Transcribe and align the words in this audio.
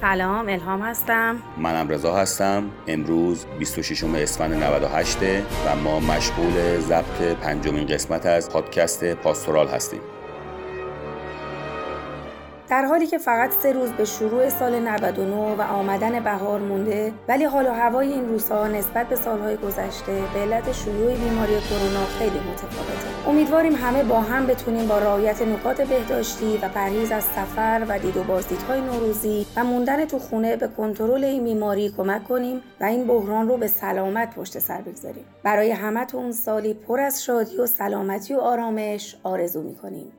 سلام 0.00 0.48
الهام 0.48 0.82
هستم. 0.82 1.36
منم 1.56 1.88
رضا 1.88 2.16
هستم. 2.16 2.70
امروز 2.86 3.46
26 3.58 4.04
اسفند 4.04 4.54
98 4.54 5.18
و 5.66 5.76
ما 5.76 6.00
مشغول 6.00 6.80
ضبط 6.80 7.36
پنجمین 7.42 7.86
قسمت 7.86 8.26
از 8.26 8.50
پادکست 8.50 9.14
پاستورال 9.14 9.68
هستیم. 9.68 10.00
در 12.70 12.84
حالی 12.84 13.06
که 13.06 13.18
فقط 13.18 13.50
سه 13.52 13.72
روز 13.72 13.90
به 13.90 14.04
شروع 14.04 14.48
سال 14.48 14.78
99 14.78 15.54
و 15.58 15.62
آمدن 15.62 16.20
بهار 16.20 16.60
مونده 16.60 17.12
ولی 17.28 17.44
حال 17.44 17.66
و 17.66 17.70
هوای 17.70 18.12
این 18.12 18.28
روزها 18.28 18.68
نسبت 18.68 19.08
به 19.08 19.16
سالهای 19.16 19.56
گذشته 19.56 20.22
به 20.34 20.40
علت 20.40 20.72
شیوع 20.72 21.14
بیماری 21.14 21.60
کرونا 21.60 22.04
خیلی 22.18 22.38
متفاوته. 22.38 23.28
امیدواریم 23.28 23.74
همه 23.74 24.04
با 24.04 24.20
هم 24.20 24.46
بتونیم 24.46 24.88
با 24.88 24.98
رعایت 24.98 25.42
نکات 25.42 25.80
بهداشتی 25.80 26.58
و 26.62 26.68
پرهیز 26.68 27.12
از 27.12 27.24
سفر 27.24 27.86
و 27.88 27.98
دید 27.98 28.16
و 28.16 28.22
بازدیدهای 28.22 28.80
نوروزی 28.80 29.46
و 29.56 29.64
موندن 29.64 30.04
تو 30.04 30.18
خونه 30.18 30.56
به 30.56 30.68
کنترل 30.68 31.24
این 31.24 31.44
بیماری 31.44 31.94
کمک 31.96 32.24
کنیم 32.24 32.60
و 32.80 32.84
این 32.84 33.06
بحران 33.06 33.48
رو 33.48 33.56
به 33.56 33.66
سلامت 33.66 34.34
پشت 34.34 34.58
سر 34.58 34.80
بگذاریم. 34.80 35.24
برای 35.42 35.70
همتون 35.70 36.32
سالی 36.32 36.74
پر 36.74 37.00
از 37.00 37.24
شادی 37.24 37.56
و 37.56 37.66
سلامتی 37.66 38.34
و 38.34 38.38
آرامش 38.38 39.16
آرزو 39.22 39.62
می‌کنیم. 39.62 40.12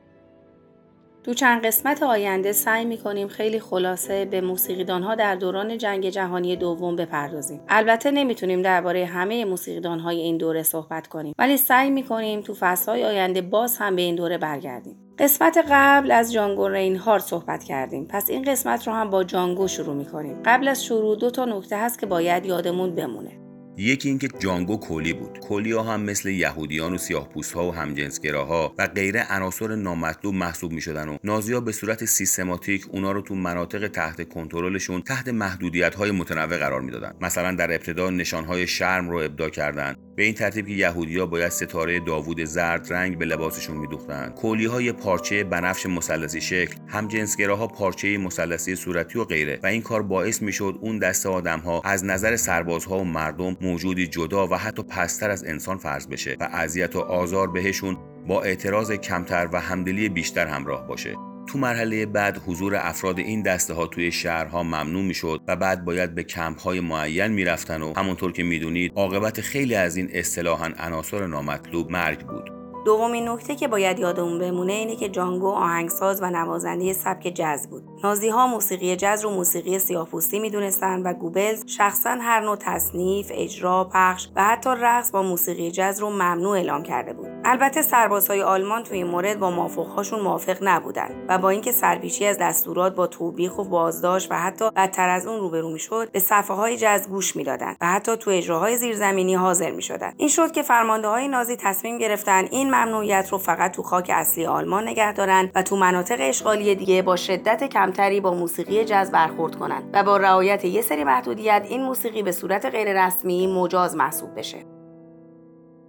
تو 1.24 1.34
چند 1.34 1.66
قسمت 1.66 2.02
آینده 2.02 2.52
سعی 2.52 2.84
می‌کنیم 2.84 3.28
خیلی 3.28 3.60
خلاصه 3.60 4.24
به 4.24 4.40
موسیقیدانها 4.40 5.14
در 5.14 5.34
دوران 5.34 5.78
جنگ 5.78 6.08
جهانی 6.08 6.56
دوم 6.56 6.96
بپردازیم. 6.96 7.60
البته 7.68 8.10
نمی‌تونیم 8.10 8.62
درباره 8.62 9.04
همه 9.04 9.44
موسیقیدانهای 9.44 10.20
این 10.20 10.36
دوره 10.36 10.62
صحبت 10.62 11.06
کنیم 11.06 11.34
ولی 11.38 11.56
سعی 11.56 11.90
می‌کنیم 11.90 12.40
تو 12.40 12.54
فصلهای 12.54 13.04
آینده 13.04 13.42
باز 13.42 13.76
هم 13.78 13.96
به 13.96 14.02
این 14.02 14.14
دوره 14.14 14.38
برگردیم. 14.38 14.96
قسمت 15.18 15.64
قبل 15.70 16.10
از 16.10 16.32
جانگو 16.32 16.68
رینهارد 16.68 17.22
صحبت 17.22 17.64
کردیم 17.64 18.06
پس 18.10 18.30
این 18.30 18.42
قسمت 18.42 18.86
رو 18.86 18.94
هم 18.94 19.10
با 19.10 19.24
جانگو 19.24 19.68
شروع 19.68 19.94
می‌کنیم. 19.94 20.42
قبل 20.44 20.68
از 20.68 20.84
شروع 20.84 21.16
دو 21.16 21.30
تا 21.30 21.44
نکته 21.44 21.76
هست 21.76 21.98
که 21.98 22.06
باید 22.06 22.46
یادمون 22.46 22.94
بمونه. 22.94 23.49
یکی 23.80 24.08
اینکه 24.08 24.28
جانگو 24.38 24.80
کلی 24.80 25.12
بود. 25.12 25.38
کلی 25.38 25.72
ها 25.72 25.82
هم 25.82 26.00
مثل 26.00 26.28
یهودیان 26.28 26.94
و 26.94 26.98
سیاهپوست 26.98 27.52
ها 27.52 27.68
و 27.68 27.74
همجنسگراها 27.74 28.74
و 28.78 28.86
غیره 28.86 29.32
عناصر 29.32 29.76
نامطلوب 29.76 30.34
محسوب 30.34 30.72
می 30.72 30.80
شدن 30.80 31.08
و 31.08 31.16
نازی 31.24 31.60
به 31.60 31.72
صورت 31.72 32.04
سیستماتیک 32.04 32.86
اونا 32.90 33.12
رو 33.12 33.22
تو 33.22 33.34
مناطق 33.34 33.88
تحت 33.88 34.28
کنترلشون 34.28 35.02
تحت 35.02 35.28
محدودیت 35.28 35.94
های 35.94 36.10
متنوع 36.10 36.56
قرار 36.56 36.80
می‌دادن. 36.80 37.14
مثلا 37.20 37.54
در 37.54 37.72
ابتدا 37.72 38.10
نشان 38.10 38.44
های 38.44 38.66
شرم 38.66 39.10
رو 39.10 39.16
ابدا 39.16 39.50
کردند 39.50 39.96
به 40.16 40.22
این 40.22 40.34
ترتیب 40.34 40.66
که 40.66 40.72
یهودیا 40.72 41.26
باید 41.26 41.48
ستاره 41.48 42.00
داوود 42.00 42.44
زرد 42.44 42.92
رنگ 42.92 43.18
به 43.18 43.24
لباسشون 43.24 43.76
میدوختند 43.76 44.34
کلی 44.34 44.66
های 44.66 44.92
پارچه 44.92 45.44
بنفش 45.44 45.86
مثلثی 45.86 46.40
شکل 46.40 46.76
هم 46.88 47.08
جنسگراها 47.08 47.66
پارچه 47.66 48.18
مثلثی 48.18 48.76
صورتی 48.76 49.18
و 49.18 49.24
غیره. 49.24 49.60
و 49.62 49.66
این 49.66 49.82
کار 49.82 50.02
باعث 50.02 50.42
می‌شد 50.42 50.78
اون 50.80 50.98
دست 50.98 51.26
آدم 51.26 51.60
ها 51.60 51.82
از 51.84 52.04
نظر 52.04 52.36
سربازها 52.36 52.98
و 52.98 53.04
مردم 53.04 53.56
موجودی 53.70 54.06
جدا 54.06 54.46
و 54.46 54.54
حتی 54.54 54.82
پستر 54.82 55.30
از 55.30 55.44
انسان 55.44 55.78
فرض 55.78 56.06
بشه 56.06 56.36
و 56.40 56.48
اذیت 56.52 56.96
و 56.96 56.98
آزار 56.98 57.50
بهشون 57.50 57.96
با 58.26 58.42
اعتراض 58.42 58.92
کمتر 58.92 59.48
و 59.52 59.60
همدلی 59.60 60.08
بیشتر 60.08 60.46
همراه 60.46 60.86
باشه. 60.86 61.16
تو 61.46 61.58
مرحله 61.58 62.06
بعد 62.06 62.42
حضور 62.46 62.76
افراد 62.76 63.18
این 63.18 63.42
دسته 63.42 63.74
ها 63.74 63.86
توی 63.86 64.12
شهرها 64.12 64.62
ممنوع 64.62 65.02
می‌شد 65.02 65.40
و 65.48 65.56
بعد 65.56 65.84
باید 65.84 66.14
به 66.14 66.22
کمپ 66.22 66.60
های 66.60 66.80
معین 66.80 67.26
می‌رفتن 67.26 67.82
و 67.82 67.92
همونطور 67.96 68.32
که 68.32 68.42
می‌دونید 68.42 68.92
عاقبت 68.96 69.40
خیلی 69.40 69.74
از 69.74 69.96
این 69.96 70.08
اصطلاحا 70.12 70.70
عناصر 70.78 71.26
نامطلوب 71.26 71.90
مرگ 71.90 72.26
بود. 72.26 72.59
دومین 72.84 73.28
نکته 73.28 73.54
که 73.54 73.68
باید 73.68 73.98
یادمون 73.98 74.38
بمونه 74.38 74.72
اینه 74.72 74.96
که 74.96 75.08
جانگو 75.08 75.50
آهنگساز 75.50 76.22
و 76.22 76.30
نوازنده 76.30 76.92
سبک 76.92 77.32
جز 77.34 77.66
بود. 77.66 77.82
نازی 78.04 78.28
ها 78.28 78.46
موسیقی 78.46 78.96
جز 78.96 79.20
رو 79.24 79.30
موسیقی 79.30 79.78
سیاه‌پوستی 79.78 80.38
می‌دونستند 80.38 81.06
و 81.06 81.12
گوبلز 81.12 81.64
شخصا 81.66 82.10
هر 82.10 82.40
نوع 82.40 82.56
تصنیف، 82.56 83.30
اجرا، 83.34 83.90
پخش 83.94 84.28
و 84.36 84.44
حتی 84.44 84.70
رقص 84.70 85.10
با 85.10 85.22
موسیقی 85.22 85.70
جز 85.70 86.00
رو 86.00 86.10
ممنوع 86.10 86.56
اعلام 86.56 86.82
کرده 86.82 87.12
بود. 87.12 87.28
البته 87.44 87.82
سربازهای 87.82 88.42
آلمان 88.42 88.82
توی 88.82 88.96
این 88.96 89.06
مورد 89.06 89.38
با 89.38 89.50
مافوقهاشون 89.50 90.20
موافق 90.20 90.56
نبودند 90.62 91.24
و 91.28 91.38
با 91.38 91.50
اینکه 91.50 91.72
سرپیچی 91.72 92.26
از 92.26 92.38
دستورات 92.40 92.94
با 92.94 93.06
توبیخ 93.06 93.58
و 93.58 93.64
بازداشت 93.64 94.32
و 94.32 94.34
حتی 94.34 94.70
بدتر 94.70 95.08
از 95.08 95.26
اون 95.26 95.40
روبرو 95.40 95.70
می‌شد 95.70 96.10
به 96.12 96.18
صفحه 96.18 96.56
های 96.56 96.76
جز 96.76 97.08
گوش 97.08 97.36
می‌دادند 97.36 97.76
و 97.80 97.86
حتی 97.86 98.16
تو 98.16 98.30
اجراهای 98.30 98.76
زیرزمینی 98.76 99.34
حاضر 99.34 99.70
می‌شدند 99.70 100.14
این 100.16 100.28
شد 100.28 100.52
که 100.52 100.62
فرمانده 100.62 101.08
های 101.08 101.28
نازی 101.28 101.56
تصمیم 101.56 101.98
گرفتن 101.98 102.44
این 102.50 102.69
ممنوعیت 102.70 103.28
رو 103.32 103.38
فقط 103.38 103.72
تو 103.72 103.82
خاک 103.82 104.10
اصلی 104.14 104.46
آلمان 104.46 104.88
نگه 104.88 105.12
دارن 105.12 105.50
و 105.54 105.62
تو 105.62 105.76
مناطق 105.76 106.16
اشغالی 106.20 106.74
دیگه 106.74 107.02
با 107.02 107.16
شدت 107.16 107.64
کمتری 107.64 108.20
با 108.20 108.34
موسیقی 108.34 108.84
جز 108.84 109.10
برخورد 109.10 109.56
کنند 109.56 109.90
و 109.92 110.04
با 110.04 110.16
رعایت 110.16 110.64
یه 110.64 110.82
سری 110.82 111.04
محدودیت 111.04 111.66
این 111.68 111.82
موسیقی 111.82 112.22
به 112.22 112.32
صورت 112.32 112.66
غیررسمی 112.66 113.46
مجاز 113.46 113.96
محسوب 113.96 114.38
بشه. 114.38 114.58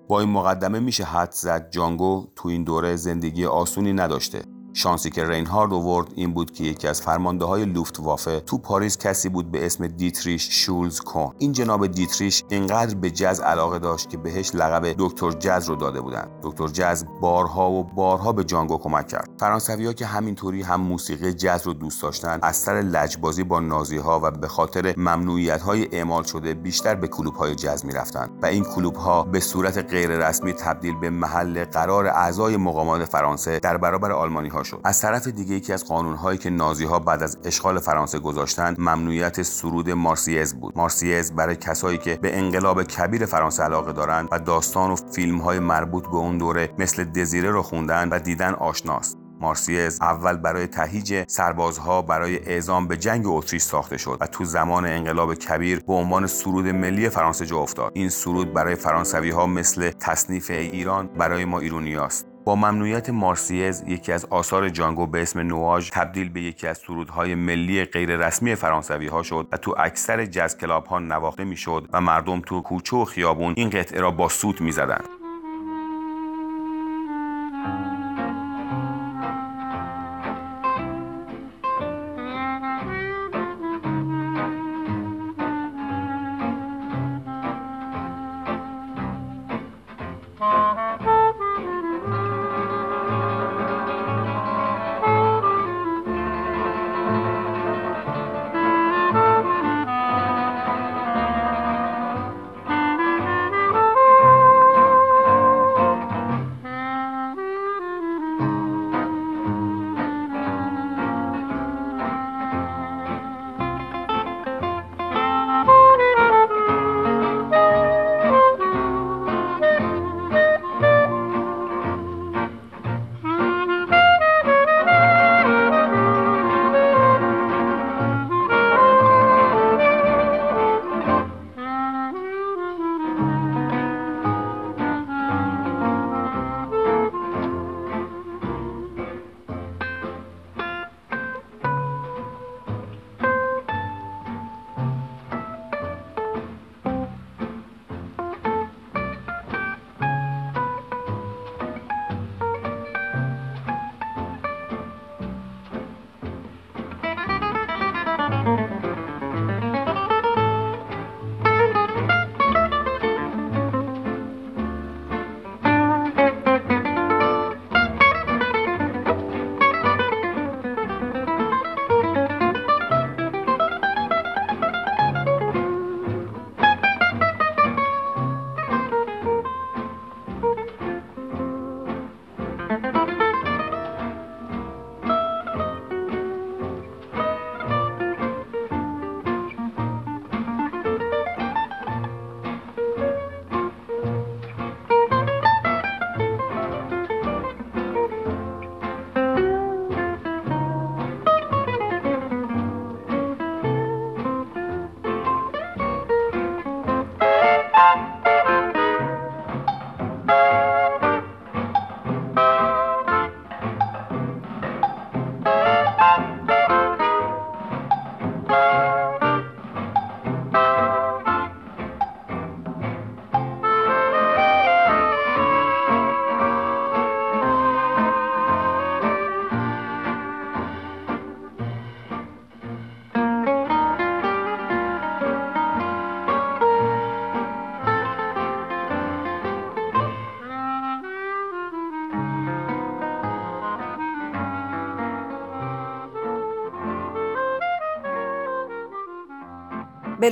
با 0.09 0.19
این 0.19 0.29
مقدمه 0.29 0.79
میشه 0.79 1.03
حد 1.03 1.31
زد 1.31 1.69
جانگو 1.69 2.27
تو 2.35 2.49
این 2.49 2.63
دوره 2.63 2.95
زندگی 2.95 3.45
آسونی 3.45 3.93
نداشته. 3.93 4.41
شانسی 4.73 5.09
که 5.09 5.27
رینهارد 5.27 5.73
اوورد 5.73 6.07
این 6.15 6.33
بود 6.33 6.51
که 6.51 6.63
یکی 6.63 6.87
از 6.87 7.01
فرمانده 7.01 7.45
های 7.45 7.65
لوفت 7.65 7.99
وافه 7.99 8.39
تو 8.39 8.57
پاریس 8.57 8.97
کسی 8.97 9.29
بود 9.29 9.51
به 9.51 9.65
اسم 9.65 9.87
دیتریش 9.87 10.49
شولز 10.51 10.99
کون 10.99 11.33
این 11.37 11.51
جناب 11.51 11.87
دیتریش 11.87 12.43
اینقدر 12.49 12.95
به 12.95 13.11
جز 13.11 13.39
علاقه 13.39 13.79
داشت 13.79 14.09
که 14.09 14.17
بهش 14.17 14.55
لقب 14.55 14.95
دکتر 14.97 15.31
جز 15.31 15.69
رو 15.69 15.75
داده 15.75 16.01
بودن. 16.01 16.27
دکتر 16.43 16.67
جز 16.67 17.05
بارها 17.21 17.71
و 17.71 17.83
بارها 17.83 18.31
به 18.31 18.43
جانگو 18.43 18.77
کمک 18.77 19.07
کرد. 19.07 19.29
فرانسوی 19.39 19.85
ها 19.85 19.93
که 19.93 20.05
همینطوری 20.05 20.61
هم 20.61 20.81
موسیقی 20.81 21.33
جز 21.33 21.61
رو 21.65 21.73
دوست 21.73 22.01
داشتن 22.01 22.39
از 22.41 22.55
سر 22.55 22.73
لجبازی 22.73 23.43
با 23.43 23.59
نازی 23.59 23.97
ها 23.97 24.19
و 24.23 24.31
به 24.31 24.47
خاطر 24.47 24.93
ممنوعیت 24.97 25.61
های 25.61 25.87
اعمال 25.91 26.23
شده 26.23 26.53
بیشتر 26.53 26.95
به 26.95 27.07
کلوب 27.07 27.35
های 27.35 27.55
جز 27.55 27.85
می‌رفتن. 27.85 28.29
و 28.41 28.45
این 28.45 28.63
کلوب 28.63 28.95
ها 28.95 29.23
به 29.23 29.39
صورت 29.39 29.77
غیررسمی 29.77 30.53
تبدیل 30.53 30.95
به 30.99 31.09
محل 31.09 31.65
قرار 31.65 32.07
اعضای 32.07 32.57
مقامات 32.57 33.05
فرانسه 33.05 33.59
در 33.59 33.77
برابر 33.77 34.11
آلمانی 34.11 34.49
ها 34.49 34.60
شد. 34.63 34.81
از 34.83 35.01
طرف 35.01 35.27
دیگه 35.27 35.55
یکی 35.55 35.73
از 35.73 35.85
قانونهایی 35.85 36.37
که 36.37 36.49
نازی 36.49 36.85
ها 36.85 36.99
بعد 36.99 37.23
از 37.23 37.37
اشغال 37.43 37.79
فرانسه 37.79 38.19
گذاشتن 38.19 38.75
ممنوعیت 38.77 39.41
سرود 39.41 39.89
مارسیز 39.89 40.53
بود. 40.53 40.77
مارسیز 40.77 41.31
برای 41.31 41.55
کسایی 41.55 41.97
که 41.97 42.15
به 42.15 42.37
انقلاب 42.37 42.83
کبیر 42.83 43.25
فرانسه 43.25 43.63
علاقه 43.63 43.93
دارند 43.93 44.27
و 44.31 44.39
داستان 44.39 44.91
و 44.91 44.95
فیلم 44.95 45.37
های 45.37 45.59
مربوط 45.59 46.03
به 46.03 46.15
اون 46.15 46.37
دوره 46.37 46.69
مثل 46.79 47.03
دزیره 47.03 47.51
رو 47.51 47.61
خوندن 47.61 48.09
و 48.09 48.19
دیدن 48.19 48.53
آشناست. 48.53 49.17
مارسیز 49.41 50.01
اول 50.01 50.37
برای 50.37 50.67
تهیج 50.67 51.23
سربازها 51.27 52.01
برای 52.01 52.39
اعزام 52.49 52.87
به 52.87 52.97
جنگ 52.97 53.27
اتریش 53.27 53.61
ساخته 53.61 53.97
شد 53.97 54.17
و 54.21 54.27
تو 54.27 54.45
زمان 54.45 54.85
انقلاب 54.85 55.35
کبیر 55.35 55.79
به 55.79 55.93
عنوان 55.93 56.27
سرود 56.27 56.67
ملی 56.67 57.09
فرانسه 57.09 57.45
جا 57.45 57.57
افتاد. 57.57 57.91
این 57.95 58.09
سرود 58.09 58.53
برای 58.53 58.75
فرانسوی 58.75 59.29
ها 59.29 59.45
مثل 59.45 59.91
تصنیف 59.91 60.49
ایران 60.49 61.07
برای 61.07 61.45
ما 61.45 61.59
ایرونیاست. 61.59 62.30
با 62.45 62.55
ممنوعیت 62.55 63.09
مارسیز 63.09 63.83
یکی 63.87 64.11
از 64.11 64.25
آثار 64.25 64.69
جانگو 64.69 65.07
به 65.07 65.21
اسم 65.21 65.39
نواژ 65.39 65.89
تبدیل 65.89 66.29
به 66.29 66.41
یکی 66.41 66.67
از 66.67 66.77
سرودهای 66.77 67.35
ملی 67.35 67.85
غیررسمی 67.85 68.55
فرانسوی 68.55 69.07
ها 69.07 69.23
شد 69.23 69.47
و 69.51 69.57
تو 69.57 69.75
اکثر 69.77 70.25
جز 70.25 70.57
کلاب 70.57 70.85
ها 70.85 70.99
نواخته 70.99 71.43
می‌شد 71.43 71.89
و 71.93 72.01
مردم 72.01 72.41
تو 72.41 72.61
کوچه 72.61 72.97
و 72.97 73.05
خیابون 73.05 73.53
این 73.57 73.69
قطعه 73.69 74.01
را 74.01 74.11
با 74.11 74.29
سوت 74.29 74.61
می‌زدند. 74.61 75.20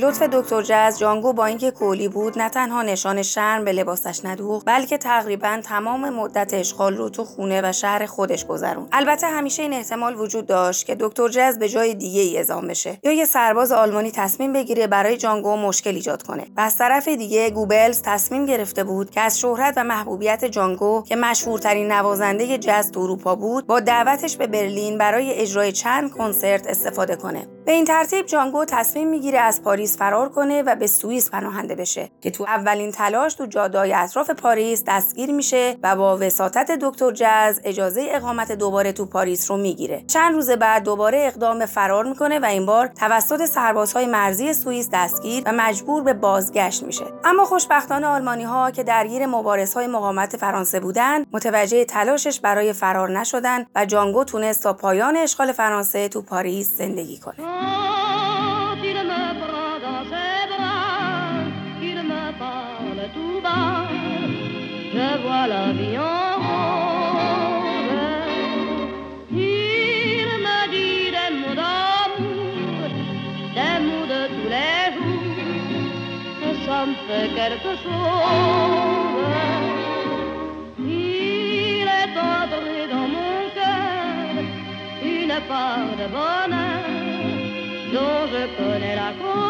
لطف 0.00 0.22
دکتر 0.22 0.62
جز 0.62 0.98
جانگو 0.98 1.32
با 1.32 1.46
اینکه 1.46 1.70
کولی 1.70 2.08
بود 2.08 2.38
نه 2.38 2.48
تنها 2.48 2.82
نشان 2.82 3.22
شرم 3.22 3.64
به 3.64 3.72
لباسش 3.72 4.24
ندوخت 4.24 4.66
بلکه 4.66 4.98
تقریبا 4.98 5.60
تمام 5.64 6.08
مدت 6.08 6.54
اشغال 6.54 6.96
رو 6.96 7.08
تو 7.08 7.24
خونه 7.24 7.60
و 7.64 7.72
شهر 7.72 8.06
خودش 8.06 8.46
گذروند 8.46 8.88
البته 8.92 9.26
همیشه 9.26 9.62
این 9.62 9.72
احتمال 9.72 10.16
وجود 10.16 10.46
داشت 10.46 10.86
که 10.86 10.96
دکتر 11.00 11.28
جز 11.28 11.58
به 11.58 11.68
جای 11.68 11.94
دیگه 11.94 12.20
ای 12.20 12.36
اعزام 12.36 12.66
بشه 12.66 12.98
یا 13.02 13.12
یه 13.12 13.24
سرباز 13.24 13.72
آلمانی 13.72 14.10
تصمیم 14.10 14.52
بگیره 14.52 14.86
برای 14.86 15.16
جانگو 15.16 15.56
مشکل 15.56 15.94
ایجاد 15.94 16.22
کنه. 16.22 16.46
و 16.56 16.60
از 16.60 16.76
طرف 16.76 17.08
دیگه 17.08 17.50
گوبلز 17.50 18.02
تصمیم 18.02 18.46
گرفته 18.46 18.84
بود 18.84 19.10
که 19.10 19.20
از 19.20 19.40
شهرت 19.40 19.74
و 19.76 19.84
محبوبیت 19.84 20.44
جانگو 20.44 21.02
که 21.02 21.16
مشهورترین 21.16 21.92
نوازنده 21.92 22.58
جز 22.58 22.90
تو 22.90 23.00
اروپا 23.00 23.34
بود 23.34 23.66
با 23.66 23.80
دعوتش 23.80 24.36
به 24.36 24.46
برلین 24.46 24.98
برای 24.98 25.32
اجرای 25.32 25.72
چند 25.72 26.10
کنسرت 26.10 26.66
استفاده 26.66 27.16
کنه. 27.16 27.59
به 27.64 27.72
این 27.72 27.84
ترتیب 27.84 28.26
جانگو 28.26 28.64
تصمیم 28.64 29.08
می‌گیره 29.08 29.38
از 29.38 29.62
پاریس 29.62 29.98
فرار 29.98 30.28
کنه 30.28 30.62
و 30.62 30.74
به 30.74 30.86
سوئیس 30.86 31.30
پناهنده 31.30 31.74
بشه 31.74 32.10
که 32.20 32.30
تو 32.30 32.44
اولین 32.44 32.90
تلاش 32.90 33.34
تو 33.34 33.46
جاده‌های 33.46 33.92
اطراف 33.92 34.30
پاریس 34.30 34.84
دستگیر 34.86 35.32
میشه 35.32 35.76
و 35.82 35.96
با 35.96 36.18
وساطت 36.20 36.70
دکتر 36.70 37.10
جز 37.10 37.60
اجازه 37.64 38.06
اقامت 38.10 38.52
دوباره 38.52 38.92
تو 38.92 39.06
پاریس 39.06 39.50
رو 39.50 39.56
می‌گیره. 39.56 40.04
چند 40.06 40.34
روز 40.34 40.50
بعد 40.50 40.82
دوباره 40.82 41.22
اقدام 41.26 41.66
فرار 41.66 42.04
می‌کنه 42.04 42.38
و 42.38 42.44
این 42.44 42.66
بار 42.66 42.86
توسط 42.86 43.44
سربازهای 43.44 44.06
مرزی 44.06 44.52
سوئیس 44.52 44.88
دستگیر 44.92 45.42
و 45.46 45.52
مجبور 45.52 46.02
به 46.02 46.12
بازگشت 46.12 46.82
میشه. 46.82 47.04
اما 47.24 47.44
خوشبختانه 47.44 48.06
آلمانی 48.06 48.44
ها 48.44 48.70
که 48.70 48.82
درگیر 48.82 49.26
مبارز 49.26 49.74
های 49.74 49.86
مقاومت 49.86 50.36
فرانسه 50.36 50.80
بودند 50.80 51.26
متوجه 51.32 51.84
تلاشش 51.84 52.40
برای 52.40 52.72
فرار 52.72 53.18
نشدن 53.18 53.66
و 53.74 53.86
جانگو 53.86 54.24
تونست 54.24 54.62
تا 54.62 54.72
پایان 54.72 55.16
اشغال 55.16 55.52
فرانسه 55.52 56.08
تو 56.08 56.22
پاریس 56.22 56.78
زندگی 56.78 57.18
کنه. 57.18 57.49
Quand 57.50 58.82
il 58.90 58.98
me 59.10 59.24
prend 59.42 59.76
dans 59.86 60.04
ses 60.12 60.42
bras, 60.52 61.44
qu'il 61.80 62.00
me 62.12 62.24
parle 62.44 63.02
tout 63.14 63.38
bas, 63.46 63.88
je 64.94 65.08
vois 65.22 65.46
la 65.54 65.64
vie 65.78 65.98
en 65.98 66.30
rose. 66.46 67.30
Il 69.30 70.28
me 70.46 70.58
dit 70.74 71.04
des 71.16 71.30
mots 71.40 71.56
d'amour, 71.60 72.90
des 73.58 73.76
mots 73.86 74.08
de 74.14 74.22
tous 74.34 74.50
les 74.56 74.84
jours, 74.94 75.90
et 76.46 76.56
ça 76.66 76.80
quelque 77.38 77.72
chose. 77.84 79.30
Il 80.78 81.86
est 82.00 82.16
entré 82.32 82.76
dans 82.92 83.08
mon 83.16 83.34
cœur 83.56 84.32
une 85.02 85.36
part 85.48 85.92
de 86.00 86.06
bonheur. 86.14 86.79
dove 87.90 88.48
con 88.56 88.78
la 88.78 89.49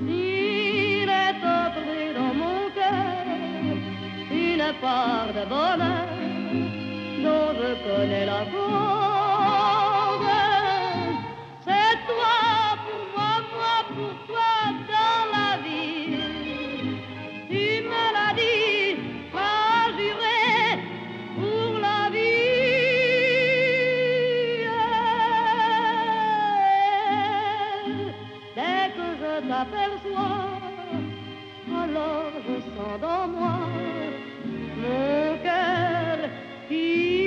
Il 0.00 1.08
est 1.08 1.42
entré 1.44 2.14
dans 2.14 2.34
mon 2.34 2.70
cœur 2.76 3.26
une 4.30 4.72
part 4.80 5.32
de 5.34 5.44
bonheur 5.48 6.08
dont 7.24 7.50
je 7.58 7.70
connais 7.84 8.26
la 8.26 8.44
cause. 8.52 8.67
Alors 31.82 32.32
je 32.46 32.56
sens 32.74 33.00
dans 33.00 33.26
moi 33.28 33.58
mon 34.82 35.38
cœur 35.44 36.18
qui 36.68 37.18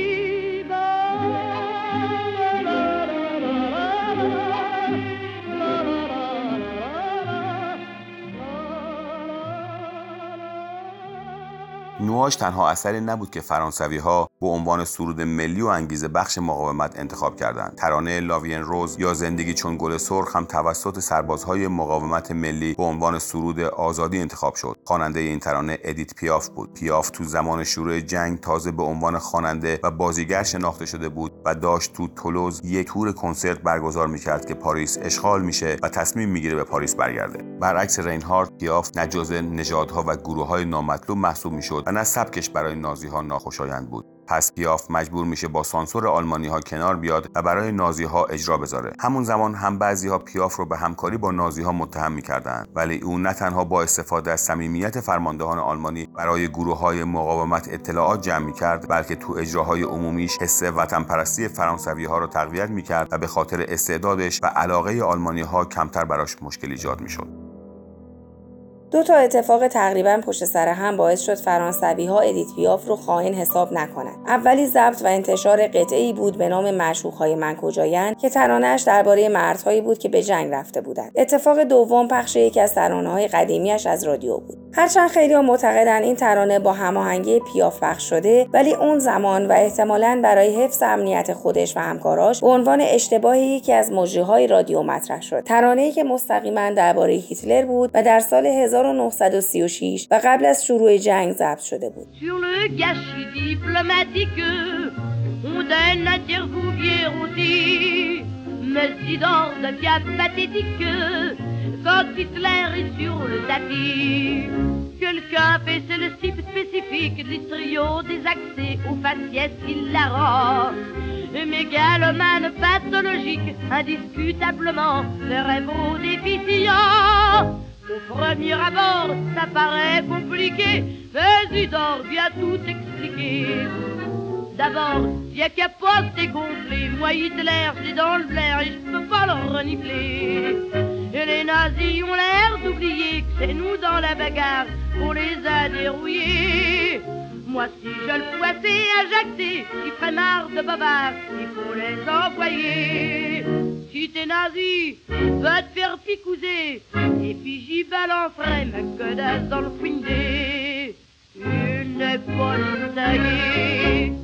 نواش 12.02 12.36
تنها 12.36 12.70
اثری 12.70 13.00
نبود 13.02 13.30
که 13.30 13.42
فرانسوی 13.42 13.98
ها 13.98 14.31
به 14.42 14.48
عنوان 14.48 14.86
سرود 14.86 15.22
ملی 15.22 15.62
و 15.62 15.68
انگیزه 15.68 16.08
بخش 16.08 16.38
مقاومت 16.38 17.00
انتخاب 17.00 17.36
کردند. 17.36 17.76
ترانه 17.76 18.20
La 18.20 18.32
Vie 18.32 18.50
en 18.50 18.62
rose 18.62 19.00
یا 19.00 19.14
زندگی 19.14 19.54
چون 19.54 19.78
گل 19.78 19.98
سرخ 19.98 20.36
هم 20.36 20.46
توسط 20.46 21.00
سربازهای 21.00 21.68
مقاومت 21.68 22.32
ملی 22.32 22.74
به 22.74 22.84
عنوان 22.84 23.20
سرود 23.20 23.60
آزادی 23.60 24.20
انتخاب 24.20 24.56
شد. 24.56 24.78
خواننده 24.86 25.20
این 25.20 25.40
ترانه 25.40 25.78
ادیت 25.84 26.16
پیاف 26.16 26.50
بود. 26.50 26.74
پیاف 26.74 27.10
تو 27.10 27.24
زمان 27.24 27.64
شروع 27.64 28.00
جنگ 28.00 28.40
تازه 28.40 28.72
به 28.72 28.84
عنوان 28.84 29.20
خواننده 29.20 29.80
و 29.84 29.92
بازیگر 29.92 30.44
شناخته 30.44 30.86
شده 30.86 31.10
بود 31.10 31.42
و 31.46 31.56
داشت 31.56 31.94
تو 31.94 32.08
تولوز 32.08 32.62
یک 32.64 32.88
تور 32.88 33.12
کنسرت 33.12 33.60
برگزار 33.60 34.08
می‌کرد 34.08 34.46
که 34.46 34.54
پاریس 34.54 34.98
اشغال 35.02 35.42
میشه 35.42 35.78
و 35.82 35.90
تصمیم 35.90 36.30
می‌گیره 36.30 36.56
به 36.56 36.64
پاریس 36.64 36.96
برگرده. 36.96 37.44
برعکس 37.60 38.00
رینهارد 38.00 38.58
پیاف 38.58 38.90
نه 38.98 39.08
جزء 39.08 39.42
نژادها 39.42 40.04
و 40.08 40.16
گروه 40.16 40.48
های 40.48 40.66
نامطلوب 40.66 41.18
محسوب 41.18 41.54
می‌شد 41.54 41.84
و 41.88 41.92
نه 41.92 42.04
سبکش 42.04 42.50
برای 42.50 42.76
نازی 42.76 43.08
ها 43.08 43.22
ناخوشایند 43.22 43.90
بود. 43.90 44.06
پس 44.32 44.54
پیاف 44.54 44.92
مجبور 44.92 45.26
میشه 45.26 45.48
با 45.48 45.64
سانسور 45.64 46.08
آلمانی 46.08 46.48
ها 46.48 46.60
کنار 46.60 46.96
بیاد 46.96 47.32
و 47.36 47.42
برای 47.42 47.72
نازی 47.72 48.04
ها 48.04 48.26
اجرا 48.26 48.58
بذاره. 48.58 48.94
همون 49.00 49.24
زمان 49.24 49.56
هم 49.56 49.80
بعضی 49.80 50.08
ها 50.08 50.18
پیاف 50.18 50.56
رو 50.56 50.66
به 50.66 50.78
همکاری 50.78 51.18
با 51.18 51.32
نازی 51.32 51.64
ها 51.64 51.72
متهم 51.72 52.12
می‌کردند 52.12 52.68
ولی 52.76 52.98
او 52.98 53.18
نه 53.18 53.34
تنها 53.34 53.66
با 53.66 53.84
استفاده 53.84 54.32
از 54.32 54.42
صمیمیت 54.42 55.00
فرماندهان 55.00 55.60
آلمانی 55.60 56.06
برای 56.06 56.48
گروه 56.48 56.80
های 56.80 57.04
مقاومت 57.04 57.68
اطلاعات 57.72 58.22
جمع 58.22 58.46
می‌کرد 58.46 58.90
بلکه 58.90 59.16
تو 59.16 59.34
اجراهای 59.34 59.84
عمومیش 59.84 60.38
حس 60.42 60.64
وطن 60.64 61.04
پرستی 61.04 61.48
فرانسوی 61.48 62.06
ها 62.06 62.18
رو 62.18 62.28
تقویت 62.28 62.70
می‌کرد 62.70 63.08
و 63.12 63.18
به 63.18 63.28
خاطر 63.28 63.66
استعدادش 63.70 64.40
و 64.44 64.46
علاقه 64.46 65.02
آلمانی 65.04 65.42
ها 65.42 65.66
کمتر 65.66 66.06
براش 66.06 66.36
مشکل 66.42 66.72
ایجاد 66.72 67.02
می‌شد. 67.02 67.41
دو 68.92 69.04
تا 69.04 69.16
اتفاق 69.16 69.68
تقریبا 69.68 70.22
پشت 70.26 70.46
سر 70.46 70.68
هم 70.68 70.98
باعث 70.98 71.22
شد 71.22 71.36
فرانسوی 71.36 72.06
ها 72.06 72.20
ادیت 72.20 72.48
پیاف 72.56 72.88
رو 72.88 72.96
خائن 72.96 73.34
حساب 73.34 73.74
نکنند. 73.74 74.16
اولی 74.28 74.68
ضبط 74.68 75.02
و 75.02 75.08
انتشار 75.08 75.68
قطعه 75.68 76.00
ای 76.00 76.14
بود 76.14 76.38
به 76.38 76.50
نام 76.50 76.72
معشوق 76.72 77.14
های 77.14 77.36
من 77.36 77.56
کجایند 77.56 78.18
که 78.18 78.30
ترانهش 78.30 78.82
درباره 78.82 79.30
مردهایی 79.30 79.82
بود 79.82 79.98
که 79.98 80.10
به 80.10 80.24
جنگ 80.24 80.54
رفته 80.54 80.82
بودند. 80.82 81.12
اتفاق 81.16 81.60
دوم 81.60 82.08
پخش 82.08 82.36
یکی 82.36 82.60
از 82.60 82.76
ترانه 82.76 83.10
های 83.10 83.28
قدیمیش 83.28 83.88
از 83.88 84.04
رادیو 84.04 84.38
بود. 84.38 84.61
هرچند 84.74 85.10
خیلی 85.10 85.36
معتقدن 85.36 86.04
این 86.04 86.16
ترانه 86.16 86.60
با 86.60 86.74
هماهنگی 86.74 87.40
پیاف 87.54 87.84
پخش 87.84 88.10
شده 88.10 88.48
ولی 88.54 88.74
اون 88.74 89.00
زمان 89.00 89.46
و 89.48 89.52
احتمالا 89.52 90.20
برای 90.24 90.64
حفظ 90.64 90.84
امنیت 90.84 91.34
خودش 91.34 91.78
و 91.78 91.80
همکاراش 91.80 92.42
به 92.42 92.48
عنوان 92.48 92.82
اشتباهی 92.82 93.42
یکی 93.42 93.74
از 93.74 93.92
مجریهای 93.92 94.48
رادیو 94.48 94.84
مطرح 94.84 95.22
شد. 95.22 95.44
ترانه‌ای 95.44 95.92
که 95.92 96.04
مستقیما 96.04 96.70
درباره 96.70 97.14
هیتلر 97.14 97.66
بود 97.66 97.92
و 97.94 98.04
در 98.04 98.20
سال 98.20 98.46
1936 98.46 100.08
و 100.12 100.22
قبل 100.24 100.46
از 100.46 100.66
شروع 100.66 100.98
جنگ 100.98 101.32
ضبط 101.32 101.60
شده 101.60 101.90
بود. 101.90 102.08
Quand 111.84 112.06
Hitler 112.18 112.66
est 112.78 113.02
sur 113.02 113.18
le 113.28 113.40
tapis. 113.48 114.44
Quelqu'un 115.00 115.60
fait 115.66 115.82
c'est 115.88 115.98
le 115.98 116.16
type 116.18 116.42
spécifique 116.52 117.28
du 117.28 117.40
trio 117.50 118.02
des 118.04 118.22
accès 118.26 118.80
au 118.90 118.96
faciès 119.02 119.52
hilarant. 119.68 120.72
Mégalomane 121.34 122.52
pathologique, 122.60 123.56
indiscutablement, 123.72 125.04
cérébro 125.28 125.98
déficient. 125.98 127.60
Au 127.90 128.14
premier 128.14 128.54
abord, 128.54 129.16
ça 129.36 129.48
paraît 129.48 130.04
compliqué, 130.08 130.84
mais 131.14 131.68
dort 131.68 132.02
bien 132.10 132.30
tout 132.40 132.60
expliquer. 132.68 133.68
D'abord, 134.62 135.10
y 135.34 135.42
a 135.42 135.50
qu'à 135.50 135.70
pas 135.70 136.04
gonflé, 136.32 136.90
moi 137.00 137.14
Hitler, 137.14 137.72
j'ai 137.84 137.94
dans 137.94 138.18
le 138.18 138.26
blaire 138.26 138.62
et 138.62 138.74
je 138.74 138.92
peux 138.92 139.06
pas 139.06 139.26
le 139.26 139.56
renifler. 139.56 140.56
Et 141.16 141.26
les 141.26 141.44
nazis 141.44 142.04
ont 142.04 142.14
l'air 142.14 142.60
d'oublier 142.64 143.22
que 143.22 143.32
c'est 143.40 143.54
nous 143.56 143.76
dans 143.78 144.00
la 144.00 144.14
bagarre 144.14 144.68
qu'on 144.94 145.14
les 145.14 145.40
a 145.48 145.68
dérouillés. 145.68 147.02
Moi, 147.48 147.70
si 147.82 147.88
je 147.88 148.16
le 148.22 148.38
poissais 148.38 148.86
injecté, 149.02 149.66
il 149.84 149.92
ferait 149.94 150.12
marre 150.12 150.50
de 150.50 150.62
bavard, 150.62 151.14
il 151.42 151.48
faut 151.56 151.74
les 151.74 151.98
envoyer. 152.08 153.44
Si 153.92 154.12
t'es 154.12 154.28
nazi, 154.28 155.00
va 155.42 155.64
te 155.64 155.74
faire 155.74 155.98
picouser, 155.98 156.84
et 157.24 157.34
puis 157.34 157.66
j'y 157.66 157.84
balancerai 157.84 158.66
ma 158.66 158.82
godasse 158.82 159.50
dans 159.50 159.62
le 159.62 159.72
fouindé. 159.72 160.96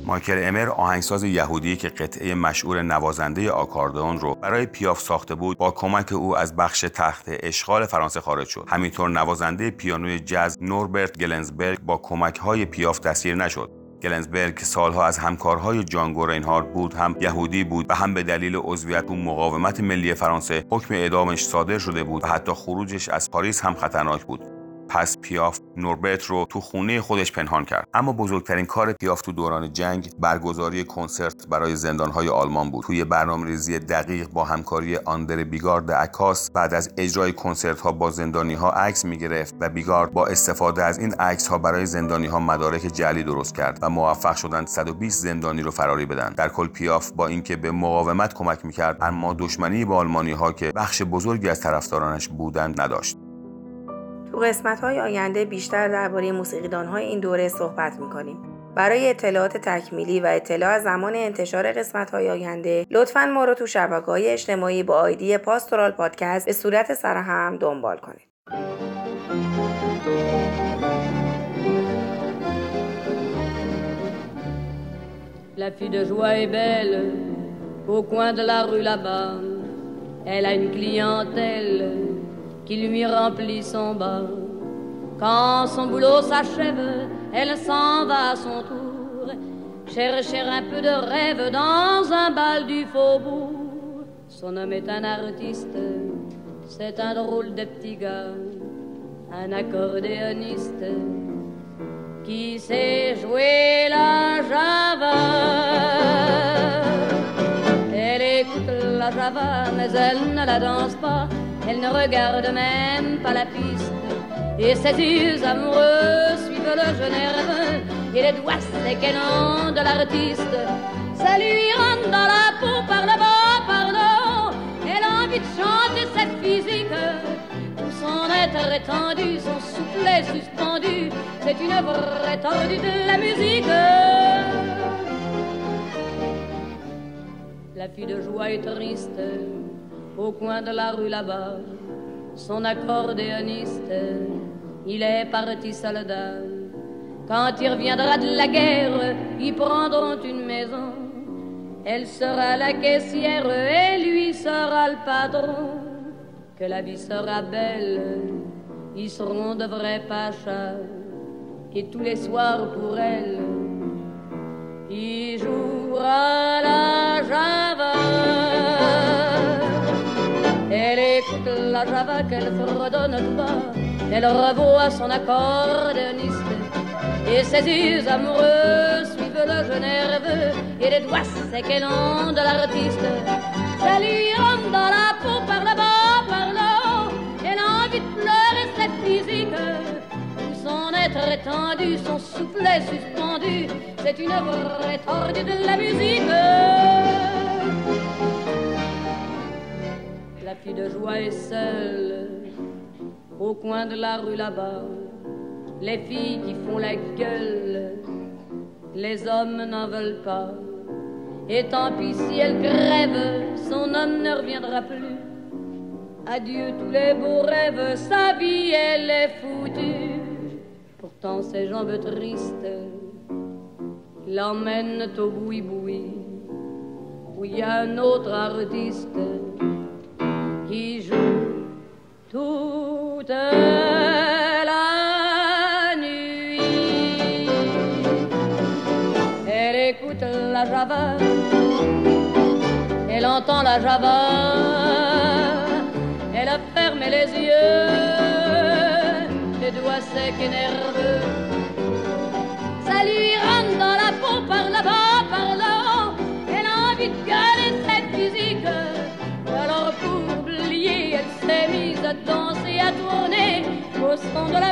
مایکل 0.04 0.40
امر 0.44 0.68
آهنگساز 0.68 1.24
یهودی 1.24 1.76
که 1.76 1.88
قطعه 1.88 2.34
مشهور 2.34 2.82
نوازنده 2.82 3.50
آکاردون 3.50 4.20
رو 4.20 4.34
برای 4.34 4.66
پیاف 4.66 5.00
ساخته 5.00 5.34
بود 5.34 5.58
با 5.58 5.70
کمک 5.70 6.12
او 6.12 6.36
از 6.36 6.56
بخش 6.56 6.80
تخت 6.80 7.24
اشغال 7.28 7.86
فرانسه 7.86 8.20
خارج 8.20 8.46
شد. 8.46 8.64
همینطور 8.68 9.10
نوازنده 9.10 9.70
پیانوی 9.70 10.18
جز 10.18 10.56
نوربرت 10.60 11.18
گلنزبرگ 11.18 11.80
با 11.80 11.96
کمک 11.96 12.38
های 12.38 12.64
پیاف 12.64 13.00
دستگیر 13.00 13.34
نشد. 13.34 13.70
گلنزبرگ 14.02 14.58
سالها 14.58 15.06
از 15.06 15.18
همکارهای 15.18 15.84
جانگو 15.84 16.26
رینهارد 16.26 16.72
بود 16.72 16.94
هم 16.94 17.16
یهودی 17.20 17.64
بود 17.64 17.86
و 17.90 17.94
هم 17.94 18.14
به 18.14 18.22
دلیل 18.22 18.56
عضویت 18.56 19.06
تو 19.06 19.14
مقاومت 19.14 19.80
ملی 19.80 20.14
فرانسه 20.14 20.64
حکم 20.70 20.94
اعدامش 20.94 21.44
صادر 21.44 21.78
شده 21.78 22.04
بود 22.04 22.24
و 22.24 22.26
حتی 22.26 22.52
خروجش 22.52 23.08
از 23.08 23.30
پاریس 23.30 23.60
هم 23.64 23.74
خطرناک 23.74 24.24
بود. 24.24 24.57
پس 24.88 25.18
پیاف 25.18 25.58
نوربرت 25.76 26.24
رو 26.24 26.46
تو 26.50 26.60
خونه 26.60 27.00
خودش 27.00 27.32
پنهان 27.32 27.64
کرد. 27.64 27.88
اما 27.94 28.12
بزرگترین 28.12 28.66
کار 28.66 28.92
پیاف 28.92 29.20
تو 29.20 29.32
دوران 29.32 29.72
جنگ 29.72 30.10
برگزاری 30.18 30.84
کنسرت 30.84 31.46
برای 31.46 31.76
زندانهای 31.76 32.28
آلمان 32.28 32.70
بود. 32.70 32.84
توی 32.84 33.04
برنامه 33.04 33.46
ریزی 33.46 33.78
دقیق 33.78 34.28
با 34.28 34.44
همکاری 34.44 34.96
آندر 34.96 35.44
بیگارد 35.44 35.92
عکاس 35.92 36.50
بعد 36.50 36.74
از 36.74 36.90
اجرای 36.96 37.32
کنسرت 37.32 37.80
ها 37.80 37.92
با 37.92 38.10
زندانی 38.10 38.54
ها 38.54 38.70
عکس 38.70 39.04
می 39.04 39.18
گرفت 39.18 39.54
و 39.60 39.68
بیگارد 39.68 40.12
با 40.12 40.26
استفاده 40.26 40.84
از 40.84 40.98
این 40.98 41.14
عکس 41.14 41.46
ها 41.46 41.58
برای 41.58 41.86
زندانی 41.86 42.26
ها 42.26 42.38
مدارک 42.38 42.80
جعلی 42.80 43.22
درست 43.22 43.54
کرد 43.54 43.78
و 43.82 43.90
موفق 43.90 44.36
شدند 44.36 44.66
120 44.66 45.22
زندانی 45.22 45.62
رو 45.62 45.70
فراری 45.70 46.06
بدن. 46.06 46.32
در 46.32 46.48
کل 46.48 46.66
پیاف 46.66 47.10
با 47.12 47.26
اینکه 47.26 47.56
به 47.56 47.70
مقاومت 47.70 48.34
کمک 48.34 48.64
می‌کرد 48.64 48.98
اما 49.00 49.34
دشمنی 49.38 49.84
با 49.84 49.96
آلمانی 49.96 50.32
ها 50.32 50.52
که 50.52 50.72
بخش 50.72 51.02
بزرگی 51.02 51.48
از 51.48 51.60
طرفدارانش 51.60 52.28
بودند 52.28 52.80
نداشت. 52.80 53.27
تو 54.38 54.44
قسمت 54.44 54.80
های 54.80 55.00
آینده 55.00 55.44
بیشتر 55.44 55.88
درباره 55.88 56.32
موسیقیدان 56.32 56.86
های 56.86 57.04
این 57.04 57.20
دوره 57.20 57.48
صحبت 57.48 57.96
می‌کنیم. 58.00 58.36
برای 58.74 59.10
اطلاعات 59.10 59.56
تکمیلی 59.56 60.20
و 60.20 60.26
اطلاع 60.26 60.78
زمان 60.78 61.14
انتشار 61.14 61.72
قسمت 61.72 62.10
های 62.10 62.30
آینده 62.30 62.86
لطفا 62.90 63.26
ما 63.26 63.44
رو 63.44 63.54
تو 63.54 63.66
شبکه 63.66 64.06
های 64.06 64.28
اجتماعی 64.28 64.82
با 64.82 64.94
آیدی 64.94 65.38
پاستورال 65.38 65.90
پادکست 65.90 66.46
به 66.46 66.52
صورت 66.52 66.94
سرهم 66.94 67.56
دنبال 67.56 67.96
کنید. 67.96 68.28
La 75.56 75.70
fille 75.78 75.90
de 75.98 76.04
joie 76.10 76.34
est 76.42 76.50
belle 76.60 76.96
au 77.88 78.00
coin 78.12 78.32
de 78.38 78.44
la 78.52 78.60
rue 78.70 78.84
là-bas. 78.90 79.28
Elle 80.32 80.46
a 80.50 80.52
une 80.58 80.70
clientèle 80.76 82.17
qui 82.68 82.76
lui 82.76 83.06
remplit 83.06 83.62
son 83.62 83.94
bas. 83.94 84.24
Quand 85.18 85.66
son 85.66 85.86
boulot 85.86 86.20
s'achève, 86.20 87.08
elle 87.32 87.56
s'en 87.56 88.04
va 88.04 88.32
à 88.32 88.36
son 88.36 88.62
tour, 88.62 89.32
chercher 89.86 90.40
un 90.40 90.62
peu 90.70 90.82
de 90.82 90.94
rêve 91.12 91.50
dans 91.50 92.12
un 92.12 92.30
bal 92.30 92.66
du 92.66 92.84
faubourg. 92.84 94.04
Son 94.28 94.54
homme 94.58 94.74
est 94.74 94.86
un 94.86 95.02
artiste, 95.02 95.78
c'est 96.68 97.00
un 97.00 97.14
drôle 97.14 97.54
de 97.54 97.64
petit 97.64 97.96
gars, 97.96 98.34
un 99.32 99.50
accordéoniste 99.50 100.84
qui 102.24 102.58
sait 102.58 103.16
jouer 103.16 103.88
la 103.88 104.42
java. 104.50 105.16
Elle 107.94 108.22
écoute 108.42 108.70
la 108.98 109.10
java, 109.10 109.64
mais 109.74 109.88
elle 109.94 110.34
ne 110.34 110.44
la 110.44 110.60
danse 110.60 110.94
pas 110.96 111.26
elle 111.68 111.80
ne 111.80 111.88
regarde 111.88 112.48
même 112.52 113.18
pas 113.18 113.34
la 113.34 113.44
piste. 113.44 113.92
Et 114.58 114.74
ses 114.74 114.96
yeux 114.98 115.44
amoureux 115.44 116.36
suivent 116.46 116.74
le 116.74 116.88
jeune 116.98 117.12
nerveux 117.12 117.82
et 118.14 118.22
les 118.22 118.32
doigts 118.32 118.64
séquennants 118.84 119.70
de 119.70 119.82
l'artiste. 119.88 120.56
Ça 121.14 121.36
lui 121.36 121.70
rentre 121.76 122.10
dans 122.10 122.28
la 122.36 122.46
peau 122.58 122.76
par 122.88 123.02
le 123.02 123.16
bas, 123.22 123.60
par 123.66 123.88
le 123.96 124.06
haut. 124.16 124.54
Elle 124.82 125.04
a 125.04 125.24
envie 125.24 125.40
de 125.40 125.50
chanter 125.58 126.08
cette 126.16 126.42
physique. 126.42 126.86
Tout 127.76 127.92
son 128.00 128.26
être 128.32 128.72
étendu, 128.72 129.38
son 129.38 129.60
soufflet 129.60 130.22
suspendu. 130.24 131.10
C'est 131.42 131.60
une 131.60 131.84
vraie 131.84 132.40
tordue 132.40 132.78
de 132.78 133.06
la 133.06 133.18
musique. 133.18 133.66
La 137.76 137.88
fille 137.90 138.06
de 138.06 138.20
joie 138.22 138.50
est 138.50 138.62
triste 138.62 139.20
au 140.18 140.32
coin 140.32 140.60
de 140.62 140.72
la 140.72 140.90
rue 140.92 141.08
là-bas, 141.08 141.58
son 142.34 142.64
accordéoniste, 142.64 143.92
il 144.86 145.02
est 145.02 145.26
parti 145.30 145.72
soldat. 145.72 146.40
Quand 147.28 147.52
il 147.60 147.68
reviendra 147.68 148.18
de 148.18 148.36
la 148.36 148.48
guerre, 148.48 149.16
ils 149.38 149.54
prendront 149.54 150.20
une 150.24 150.44
maison. 150.44 150.92
Elle 151.84 152.06
sera 152.06 152.56
la 152.56 152.72
caissière 152.72 153.48
et 153.48 153.98
lui 153.98 154.34
sera 154.34 154.88
le 154.88 154.96
patron. 155.04 155.70
Que 156.58 156.64
la 156.64 156.82
vie 156.82 156.98
sera 156.98 157.42
belle, 157.42 158.00
ils 158.96 159.10
seront 159.10 159.54
de 159.54 159.66
vrais 159.66 160.02
pachas. 160.08 160.78
Et 161.74 161.84
tous 161.90 162.00
les 162.00 162.16
soirs 162.16 162.72
pour 162.72 162.98
elle, 162.98 163.38
il 164.90 165.38
jouera 165.38 166.60
la 166.62 167.22
java. 167.22 167.57
La 171.78 171.86
java 171.86 172.22
qu'elle 172.28 172.52
fredonne 172.60 173.36
bas. 173.36 173.58
Elle 174.12 174.26
revoit 174.26 174.90
son 174.90 175.10
accordéoniste. 175.18 176.52
Et 177.30 177.44
ses 177.44 177.62
yeux 177.62 178.08
amoureux 178.08 179.04
suivent 179.12 179.46
le 179.52 179.58
jeu 179.68 179.78
nerveux 179.78 180.52
et 180.80 180.90
les 180.90 181.00
doigts 181.06 181.30
séquennants 181.52 182.32
de 182.32 182.42
l'artiste. 182.48 183.06
Ça 183.80 184.00
lui 184.00 184.18
dans 184.72 184.90
la 184.98 185.08
peau 185.22 185.38
par 185.46 185.62
le 185.68 185.74
bas, 185.80 186.18
par 186.32 186.48
le 186.58 186.68
haut. 186.84 187.10
Elle 187.48 187.60
a 187.66 187.68
envie 187.84 188.02
de 188.06 188.10
pleurer 188.20 188.66
cette 188.78 188.98
physique. 189.04 189.58
Son 190.64 190.90
être 191.04 191.24
étendu, 191.36 191.98
son 192.06 192.18
soufflet 192.18 192.80
suspendu. 192.92 193.68
C'est 194.02 194.18
une 194.18 194.38
vraie 194.48 195.00
tordue 195.06 195.44
de 195.44 195.66
la 195.66 195.76
musique. 195.76 197.37
Fille 200.62 200.74
de 200.74 200.88
joie 200.88 201.20
est 201.20 201.30
seule 201.30 202.28
au 203.38 203.54
coin 203.54 203.86
de 203.86 203.94
la 203.94 204.16
rue 204.16 204.34
là-bas. 204.34 204.82
Les 205.80 205.98
filles 205.98 206.40
qui 206.44 206.54
font 206.54 206.78
la 206.78 206.96
gueule, 206.96 207.98
les 208.94 209.26
hommes 209.28 209.64
n'en 209.64 209.86
veulent 209.86 210.22
pas. 210.24 210.50
Et 211.48 211.64
tant 211.64 211.92
pis 211.92 212.14
si 212.14 212.40
elle 212.40 212.58
crève, 212.60 213.56
son 213.56 213.94
homme 213.94 214.22
ne 214.22 214.36
reviendra 214.36 214.82
plus. 214.82 215.16
Adieu 216.26 216.72
tous 216.78 216.90
les 216.90 217.14
beaux 217.14 217.42
rêves, 217.42 217.96
sa 217.96 218.34
vie 218.34 218.72
elle 218.72 219.08
est 219.08 219.34
foutue. 219.40 220.20
portant 221.00 221.42
ses 221.42 221.68
jambes 221.68 222.00
tristes, 222.00 222.66
l'emmène 224.26 225.08
au 225.18 225.30
boui-boui, 225.30 226.12
où 227.36 227.44
il 227.44 227.58
y 227.58 227.62
a 227.62 227.82
un 227.82 227.96
autre 227.98 228.32
artiste 228.32 229.16
qui 230.68 231.02
joue 231.02 231.66
toute 232.30 233.28
la 233.28 234.76
nuit. 235.96 237.48
Elle 239.48 239.94
écoute 239.94 240.22
la 240.52 240.64
java, 240.66 241.16
elle 243.10 243.26
entend 243.26 243.62
la 243.62 243.80
java, 243.80 244.20
elle 246.34 246.48
a 246.48 246.58
fermé 246.74 247.10
les 247.10 247.26
yeux 247.46 248.18
les 249.60 249.70
doigts 249.72 250.00
secs 250.00 250.40
et 250.40 250.48
nerveux. 250.48 251.37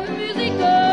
La 0.01 0.03
musique. 0.03 0.86